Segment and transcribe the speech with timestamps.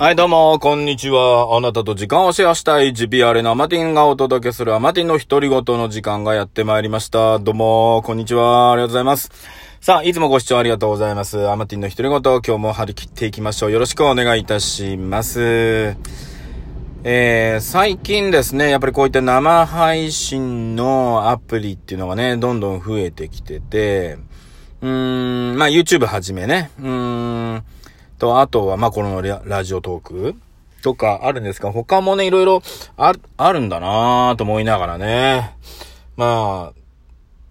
[0.00, 1.54] はい、どうも、こんにちは。
[1.54, 7.38] あなたと時間をシェアしたい GPR のアマティンがお届けするアマティンの独り言の時間がやってまいりました。
[7.38, 8.72] どうも、こんにちは。
[8.72, 9.30] ありがとうございます。
[9.82, 11.46] さあ、いつもご視聴ありがとうございます。
[11.50, 13.72] アマティンの独り言、今日も張り切っていきましょう。
[13.72, 15.96] よろしくお願いいたします。
[17.04, 24.16] えー、最近ですね、やっぱりこういった生配信のアプリっていうのがね、どんどん増えてきてて、
[24.80, 26.88] うーん、まあ YouTube はじめね、うー
[27.56, 27.64] ん、
[28.20, 30.34] と、あとは、ま、このラジオトーク
[30.82, 32.62] とかあるんですが、他もね、いろいろ
[32.96, 35.56] ある、あるんだなぁと思いながらね。
[36.16, 36.80] まあ、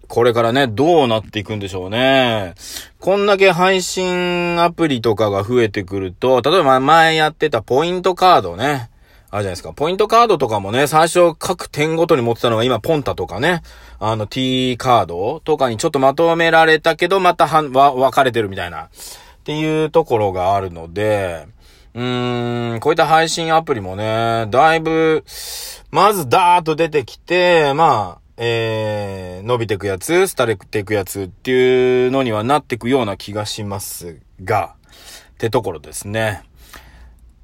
[0.08, 2.54] これからね、どうなっていくんでしょうね。
[3.00, 8.90] こんだけ配信アプリとかが増えてくると、例えば前やってたポイントカードね。
[9.32, 9.72] あるじゃないですか。
[9.72, 13.62] ポイントカードとかもね、最初各点ごとに持ってたのが今ポンタとかね、
[14.00, 18.88] あの T カードとかにちょっとまとめられたけど、または、わ、分かれてるみたいな。
[19.40, 21.46] っていうところがあるので、
[21.94, 25.24] うーん、こういった配信アプリもね、だいぶ、
[25.90, 34.74] まずダーッと出てきて、まあ、えー、伸びてくやつ、廃れていくやつっていうのにはなってくような気がしますが、
[35.32, 36.42] ってところですね。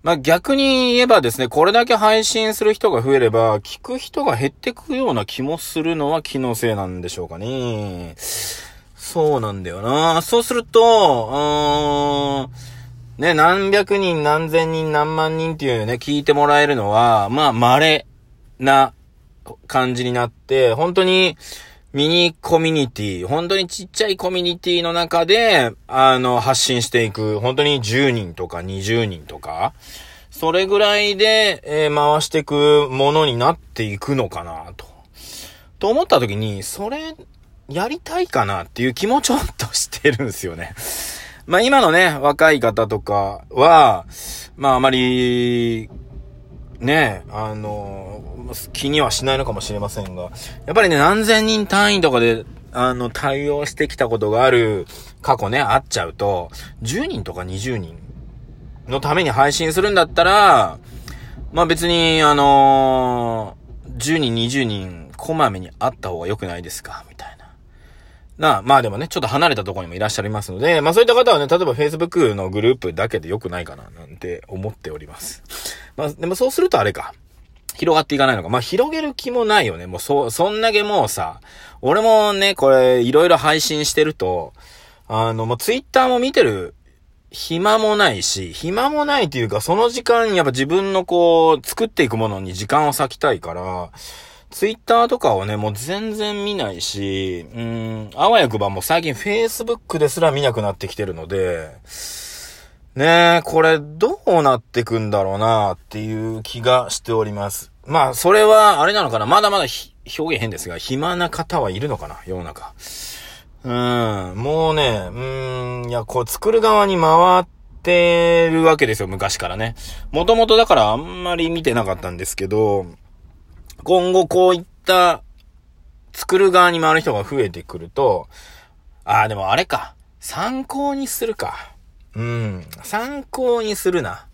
[0.03, 8.15] まあ逆に言えばですね、これだけ配信する人が増えれば、聞く人が減ってくような気もするのは気のせいなんでしょうかね。
[9.07, 10.21] そうなんだよな。
[10.21, 10.81] そうすると、
[11.31, 18.05] うーん、ね、何百人、何千人、何万人っていうね、聞いてもらえるのは、まあ、稀
[18.59, 18.93] な
[19.69, 21.37] 感じになって、本当に、
[21.93, 29.73] ミニコミュニティ、本当にちっちゃいコミュニティの中で、あの、発信していく、本当に10人とか20人とか、
[30.33, 34.85] それぐらいで、えー回していくものになっていくのかな、と。
[35.79, 37.15] と思った時に、それ、
[37.69, 40.75] やりたいかなっていう気もちょっとしてるんですよね。
[41.47, 44.07] まあ今のね、若い方とかは、
[44.57, 45.89] まああまり、
[46.79, 48.23] ね、あの、
[48.73, 50.23] 気にはしないのかもしれませんが、
[50.67, 54.87] やっぱりね、何千人単位とかで、あの、対応してきたことがある
[55.23, 56.51] 過去ね、あっちゃうと、
[56.83, 57.99] 10人とか20人
[58.87, 60.79] のために配信するんだったら、
[61.53, 63.57] まあ別に、あの
[63.97, 67.05] 10人、20人、こまめに会った方が良くないですか
[68.39, 68.59] な。
[68.59, 75.43] あ、まあでもね、ちょっと離れたところにもいらっしゃいますので、まあそういった方はね、例えば Facebook のグループだけで良くないかな、なんて思っております。
[75.97, 77.13] まあ、でもそうするとあれか。
[77.77, 78.49] 広がっていかないのか。
[78.49, 79.87] まあ、広げる気もないよね。
[79.87, 81.41] もう、そ、そんだけもうさ、
[81.83, 84.55] 俺もね、これ、いろいろ配信してると、
[85.09, 86.75] あの、もう、ツイッターも見てる
[87.31, 93.91] 暇もないし、暇もないというか、その時間、やっぱ自分のこう、作っていくものに時間を割きたいから、
[94.57, 101.73] ツイッターとかをね、もう全然見ないし、うん、あわよくばもう最近 Facebook ですら見なくなってきてるので、
[102.95, 107.71] ねえ、これどうなってくんだろうなっていう気がしております。
[107.87, 109.27] まあ、それは、あれなのかな？
[109.27, 109.67] まだまだ
[110.19, 112.17] 表現変ですが、暇な方はいるのかな？
[112.25, 112.73] 世の中。
[113.63, 117.45] うん、もうね、うん、いや、こう作る側に回っ
[117.83, 119.75] てるわけですよ、昔からね。
[120.13, 122.87] もともとだからあんまり見てなかったんですけど、
[123.87, 125.23] 今後こういった
[126.13, 128.27] 作る側に回る人が増えてくると、
[129.05, 129.95] ああ、でもあれか。
[130.19, 131.73] 参考にするか。
[132.17, 132.67] うん。
[132.83, 134.27] 参考にするな。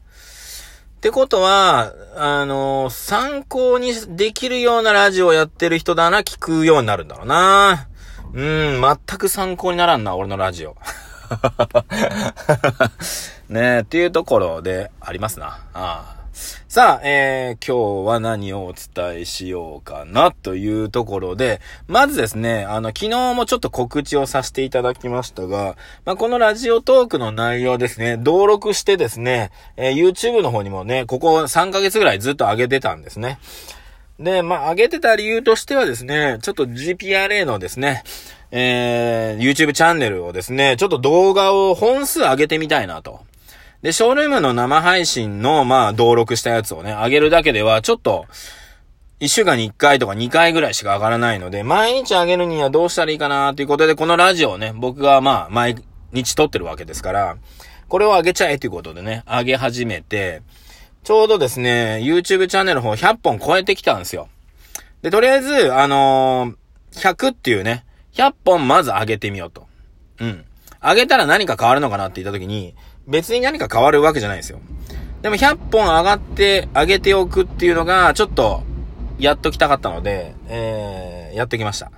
[0.97, 7.89] ってことは、あの参考にできるようなラジオをやってる人だな、聞くようになるんだろうな。
[8.33, 10.79] うん、全く参考にならんな、俺のラジオ。
[13.51, 15.59] ねえ、っていうところでありますな。
[15.75, 16.22] ああ
[16.73, 33.39] さあ、えー、今日は何をお伝えしようかなというところで、まずですね、あの、昨日もちょっと告知をさせていただきましたが、まあ、このラジオトークの内容ですね、登録してですね、えー YouTube の方にもね、ここ3ヶ月ぐらいずっと上げてたんですね。
[34.19, 38.03] で、まあ、上げてた理由としてはですね、ちょっと GPRA のですね、
[38.51, 43.21] えー、YouTube チャンネルをですね、ちょっと動画を本数上げてみたいなと。
[43.83, 48.27] で、ショールームの生配信の、まあ、登録したやつをね、上げるだけでは、ちょっと、
[49.21, 55.77] 1週間に1回とか2回ぐらいしか上がらないので、毎日上げるにはどうしたらいいかなということで、このラジオをね、僕がまあ、毎
[56.13, 57.37] 日撮ってるわけですから、
[57.89, 60.43] これを上げちゃえということでね、上げ始めて、
[61.05, 64.29] ちょうどですね、YouTube チャンネルの方100本超えてきたんですよ。
[65.03, 66.63] で、とりあえず、あのー
[66.93, 69.67] 100っていうね、100本まず上げてみようと。
[70.21, 70.45] うん。
[70.83, 72.75] 上げたら何か変わるのかなって言った時に、
[73.07, 74.61] 別に何か変わるわけじゃないですよ。
[75.23, 78.63] でも100本上がって、上げておくっていうのが、ちょっと、
[79.19, 81.93] やっときたかったので、えー、やってきました。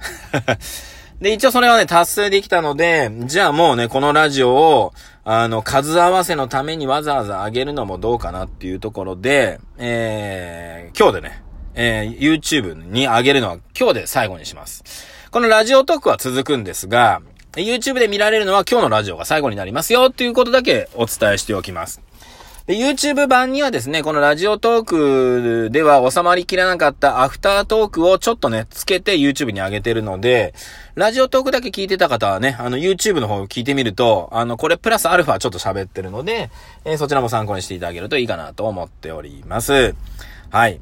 [1.20, 4.92] で、一応それはね、達成できたので、じゃあもうね、このラジオを、
[5.24, 11.42] あの、数合わせのためにわざわざ上げるのもどうかなっていうところで、えー、今日でね、
[11.74, 14.84] えー、YouTube に上げるのは今日で最後にします。
[15.30, 17.22] このラジオトークは続くんですが、
[17.62, 22.00] YouTube で見られるのは今日のラジオが最後になりますよっていうことだけお伝えしておきます。
[22.66, 30.54] で、YouTube 版にはですね、このラジオトークでは収まりきらなかったアフタートークをちょっとね、つけて YouTube に上げてるので、
[30.94, 36.50] ラジオトークだけ聞いてた方はね、あの YouTube の方を聞いてみると、あの、これプラスアルファちょっと喋ってるので、
[36.86, 39.94] えー、そちらも参考にしていただけるといいかなと思っております。
[40.50, 40.80] はい。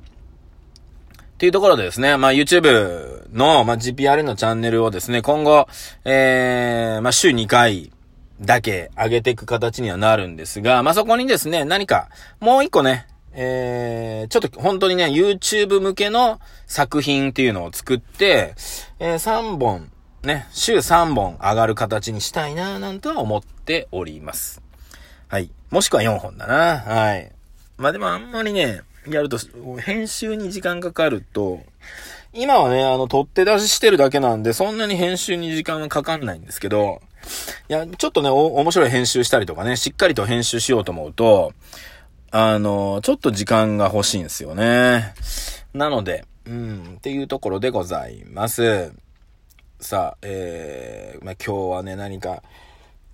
[1.42, 5.66] っていうところでですね、まあ YouTube の、まあ GPR のチャンネルをですね、今後、
[6.04, 7.90] えー、まあ週2回、
[8.40, 18.54] だけ上げていく形にはなるんですが、まあ、そこにですね、何か、もう一個ね、えー、ちょっと本当にね、YouTube 向けの作品っていうのを作って、
[19.00, 19.90] えー、3本、
[20.22, 24.62] ね、週3本上がる形にしたいな、なんとは思っております。
[25.26, 25.50] はい。
[25.70, 26.78] もしくは4本だな。
[26.78, 27.32] はい。
[27.78, 29.38] まあ、でもあんまりね、やると、
[29.78, 31.60] 編集に時間かかると、
[32.32, 37.02] 今はね、あの、取って出ししてるだけなんで、そんなに編集に時間はかかんないんですけど、
[37.68, 41.52] いや、ちょっとね、お、面白い編集したりとかね、しっかりと編集しようと思うと、
[42.30, 45.14] あの、ちょっと時間が欲しいんですよね。
[45.74, 48.92] なので、うん、っていうところでございます。
[49.78, 52.42] さあ、えー、まあ、今日はね、何か、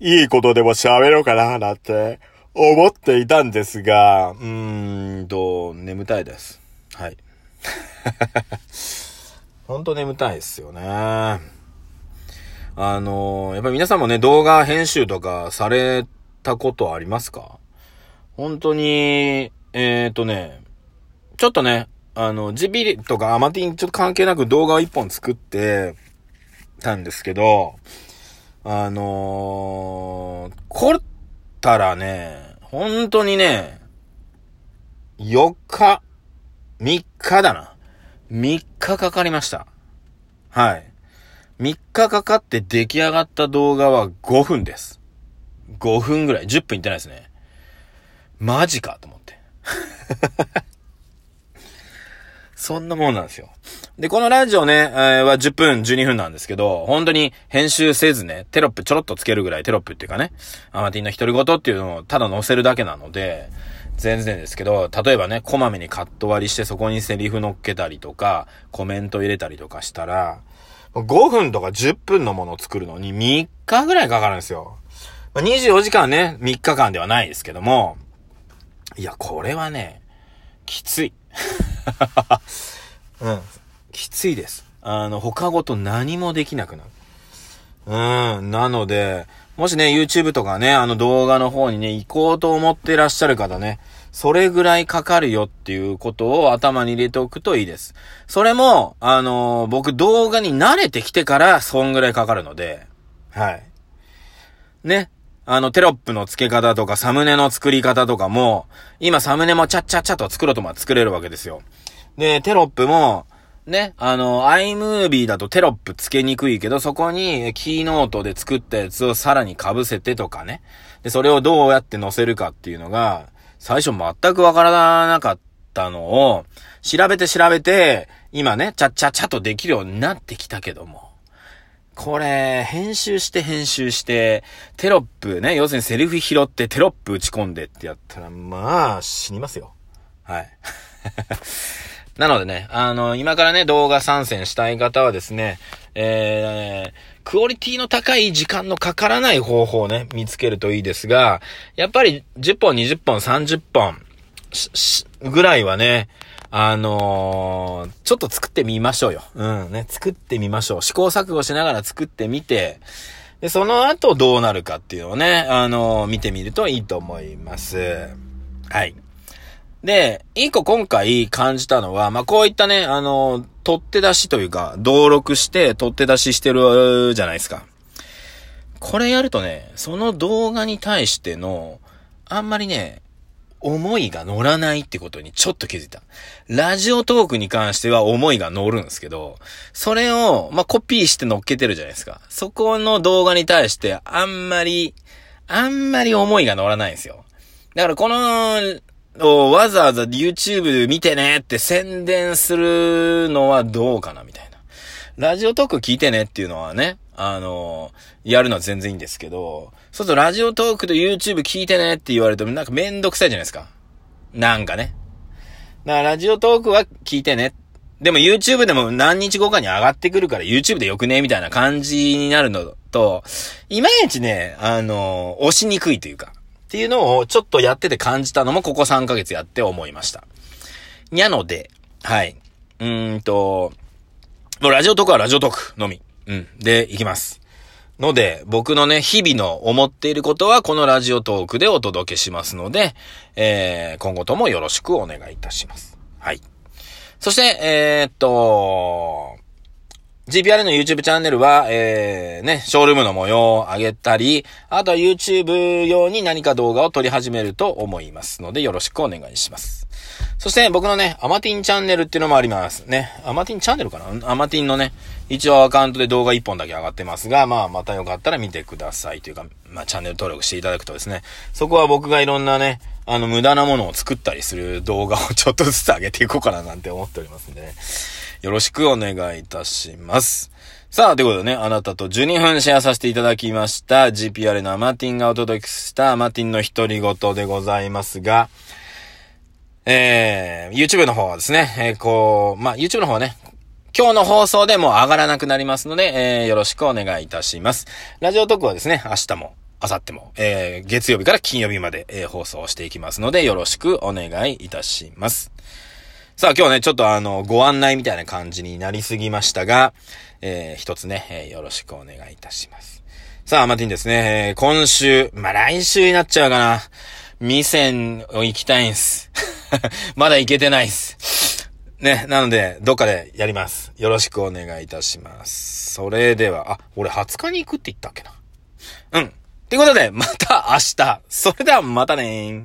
[0.00, 2.20] いいことでも喋ろうかな、なんて、
[2.60, 6.60] 思っていたんですが、うーんと、眠たいです。
[6.94, 7.16] はい。
[9.68, 10.80] ほんと眠たいですよね。
[10.84, 11.40] あ
[12.76, 16.04] の、やっぱり皆さんもね、動画編集とかされ
[16.42, 17.58] たことありますか？
[18.36, 20.60] 本当に、えっ、ー、とね、
[21.36, 25.94] ちょっとね、あの、ジビリとかアマティンちょっと関係なく動画を一本作って
[26.80, 27.76] たんですけど、
[28.64, 31.00] あのー、凝っ
[31.60, 33.80] たらね、本当にね、
[35.18, 36.02] 4日、
[36.80, 37.74] 3日だな。
[38.30, 39.66] 3日かかりました。
[40.50, 40.92] はい。
[41.60, 45.00] 3日かかって出来上がった動画は5分です。
[45.78, 46.44] 5分ぐらい。
[46.44, 47.30] 10分いってないですね。
[48.38, 49.40] マジかと思って。
[52.54, 53.50] そんなもんなんですよ。
[53.98, 60.30] で、このラジオね、えー、は10分、12分なんですけど、本当に編集せずね、テロップちょろっとつけるぐらい、テロップっていうかね、
[60.70, 63.50] アマティンの独り言っていうのをただ載せるだけなので、
[63.96, 70.42] 全然ですけど、例えばね、こまめにカット割りしてそこにセリフ乗っけたりとか、コメント入れたりとかしたら、
[70.94, 74.78] 5分とか10分のものを作るのに3日ぐらいかかるんですよ。
[75.34, 77.96] 24時間ね、3日間ではないですけども、
[78.96, 80.02] いや、これはね、
[80.66, 81.12] きつい。
[83.20, 83.40] うん。
[83.98, 84.64] きついです。
[84.80, 86.90] あの、他ごと何もできなくなる。
[88.38, 88.50] うん。
[88.52, 93.80] なので、もしね、YouTube とかね、あの動画の方にね、行こうと思ってらっしゃる方ね、
[94.12, 97.94] それぐらいかかるよっていうことを頭に入れておくといいです。
[98.28, 102.86] それも、あのー、僕動画に慣れてきてからそんぐらいかかるので、
[103.30, 103.64] はい。
[104.84, 105.10] ね。
[105.44, 108.66] あの、テロップの付け方とか、サムネの作り方とかも、
[109.00, 111.62] 今サムネもチャッチャッチャと作ろうとも作れるわけですよ。
[112.16, 113.26] で、テロップも、
[113.68, 120.62] ね、あの、iMovie だとテロップ付けにくいけど、そこにキーノートで作ったやつをさらに被せてとかね。
[121.02, 123.28] で、それをどうやって載せるかっていうのが、
[123.58, 125.38] 最初全くわからなかっ
[125.74, 126.46] たのを、
[126.80, 131.08] 調べて調べて、今ね、ちゃっちゃちゃとできるようになってきたけども。
[131.94, 134.44] これ、編集して編集して、
[134.76, 139.74] テロップね、要するにセリフ拾ってテロップ打ち込んでってやったら、まあ、死にますよ。
[140.22, 140.48] はい。
[142.18, 145.58] なのでね、あの、今からね、動画参戦したい方はですね、
[145.94, 146.92] えー、
[147.24, 151.40] クオリティの高い時間のかからない方法をね、見つけるといいですが、
[151.76, 154.02] やっぱり10本、20本、30本、
[155.30, 156.08] ぐらいはね、
[156.50, 159.22] あのー、ちょっと作ってみましょうよ。
[159.34, 160.82] うん、ね、作ってみましょう。
[160.82, 162.80] 試行錯誤しながら作ってみて、
[163.40, 168.08] で、その後どうなるかっていうのをね、あのー、見てみるといいと思います。
[168.70, 168.94] はい。
[169.84, 177.64] で、一個今回感じたのは、まあ、こういったね、あの、取って出しというか、登録して取って出ししてるじゃないですか。
[178.80, 181.78] これやるとね、その動画に対しての、
[182.28, 183.02] あんまりね、
[183.60, 186.02] 思いが乗らないってことにちょっと気づいた。
[186.48, 189.36] ラジオトークに関しては思いが乗るんですけど、
[189.72, 192.20] それを、まあ、コピーして乗っけてるじゃないですか。
[192.28, 194.94] そこの動画に対してあんまり、
[195.46, 197.24] あんまり思いが乗らないんですよ。
[197.74, 198.80] だからこの
[199.20, 204.58] をわざわざ YouTube 見てねって宣伝するのはどうかなみたいな。
[205.16, 207.90] ラジオトーク聞いてねっていうのはね、あの、
[208.24, 213.66] やるのは全然いいんですけど、そうするとラジオトークと YouTube 聞いてねって言われるとなんかめんどくさいじゃないですか。
[214.32, 214.94] なんかね。
[215.84, 217.54] だからラジオトークは聞いてね。
[218.00, 223.24] でも YouTube でも何日後かに上がってくるから YouTube でよくねみたいな感じになるのと、
[223.68, 226.32] いまいちね、あの、押しにくいというか、
[226.68, 230.24] っていうのをちょっとやってて感じたのもここ3ヶ月やって思いました。
[231.10, 231.70] やので、
[232.02, 232.36] はい。
[232.78, 233.72] うーんと、
[234.60, 236.02] もうラジオトークはラジオトークのみ。
[236.26, 236.46] うん。
[236.58, 237.40] で、いきます。
[237.98, 242.94] ので、僕のね、日々の思っていることはこのラジオトークでお届けしますので、
[243.34, 245.96] えー、今後ともよろしくお願いいたします。
[246.18, 246.42] はい。
[247.18, 249.38] そして、えー、っと、
[250.28, 259.88] GPR の YouTube チャンネルは、えー、ね、ショールームの模様を上げたり、あとは YouTube 用に何か動画を撮り始めると思いますので、よろしくお願いします。
[260.36, 262.84] そして僕のね、アマティンチャンネルっていうのもあります。
[262.84, 263.10] ね。
[263.24, 264.30] アマティンチャンネルかな？
[264.30, 264.92] アマティンのね、
[265.30, 271.22] 一応アカウントで動画1本だけ上がってますが、まあ、またよかったら見てくださいというか、まあ、チャンネル登録していただくとですね、
[271.54, 277.72] そこは僕がいろんなね、あの、無駄なものを作ったりする動画をちょっとずつ上げていこうかななんて思っておりますんでね。
[278.42, 280.52] よろしくお願いいたします。
[280.90, 288.48] さあ、ということでね、あなたと12分シェアさせていただきました、GPR のアマティンがお届けしたアマティンの独り言でございますが、
[289.86, 293.36] えー、YouTube の方はですね、えー、こう、まあ、YouTube の方はね、
[293.96, 297.86] 今日の放送でも上がらなくなりますので、えー、よろしくお願いいたします。
[298.20, 305.50] ラジオトークはですね、明日も、明後日も、えー、月曜日から金曜日まで、えー、放送していきますので、よろしくお願いいたします。
[306.38, 309.92] さあ、今日ね、ちょっとあの、ご案内みたいな感じになりすぎましたが、
[310.40, 313.02] えー、一つね、えー、よろしくお願いいたします。
[313.44, 316.80] さあ、マティンですね、えー、今週、まあ、来週になっちゃうかな。
[317.40, 319.32] 店を行きたいんす。
[320.14, 321.68] まだ行けてないっす。
[321.98, 323.90] ね、なので、どっかでやります。
[323.96, 325.92] よろしくお願いいたします。
[325.94, 328.32] それでは、あ、俺20日に行くって言ったっけな。
[329.10, 329.26] うん。
[329.26, 329.30] っ
[329.68, 331.20] てことで、また明日。
[331.28, 332.64] それではまたね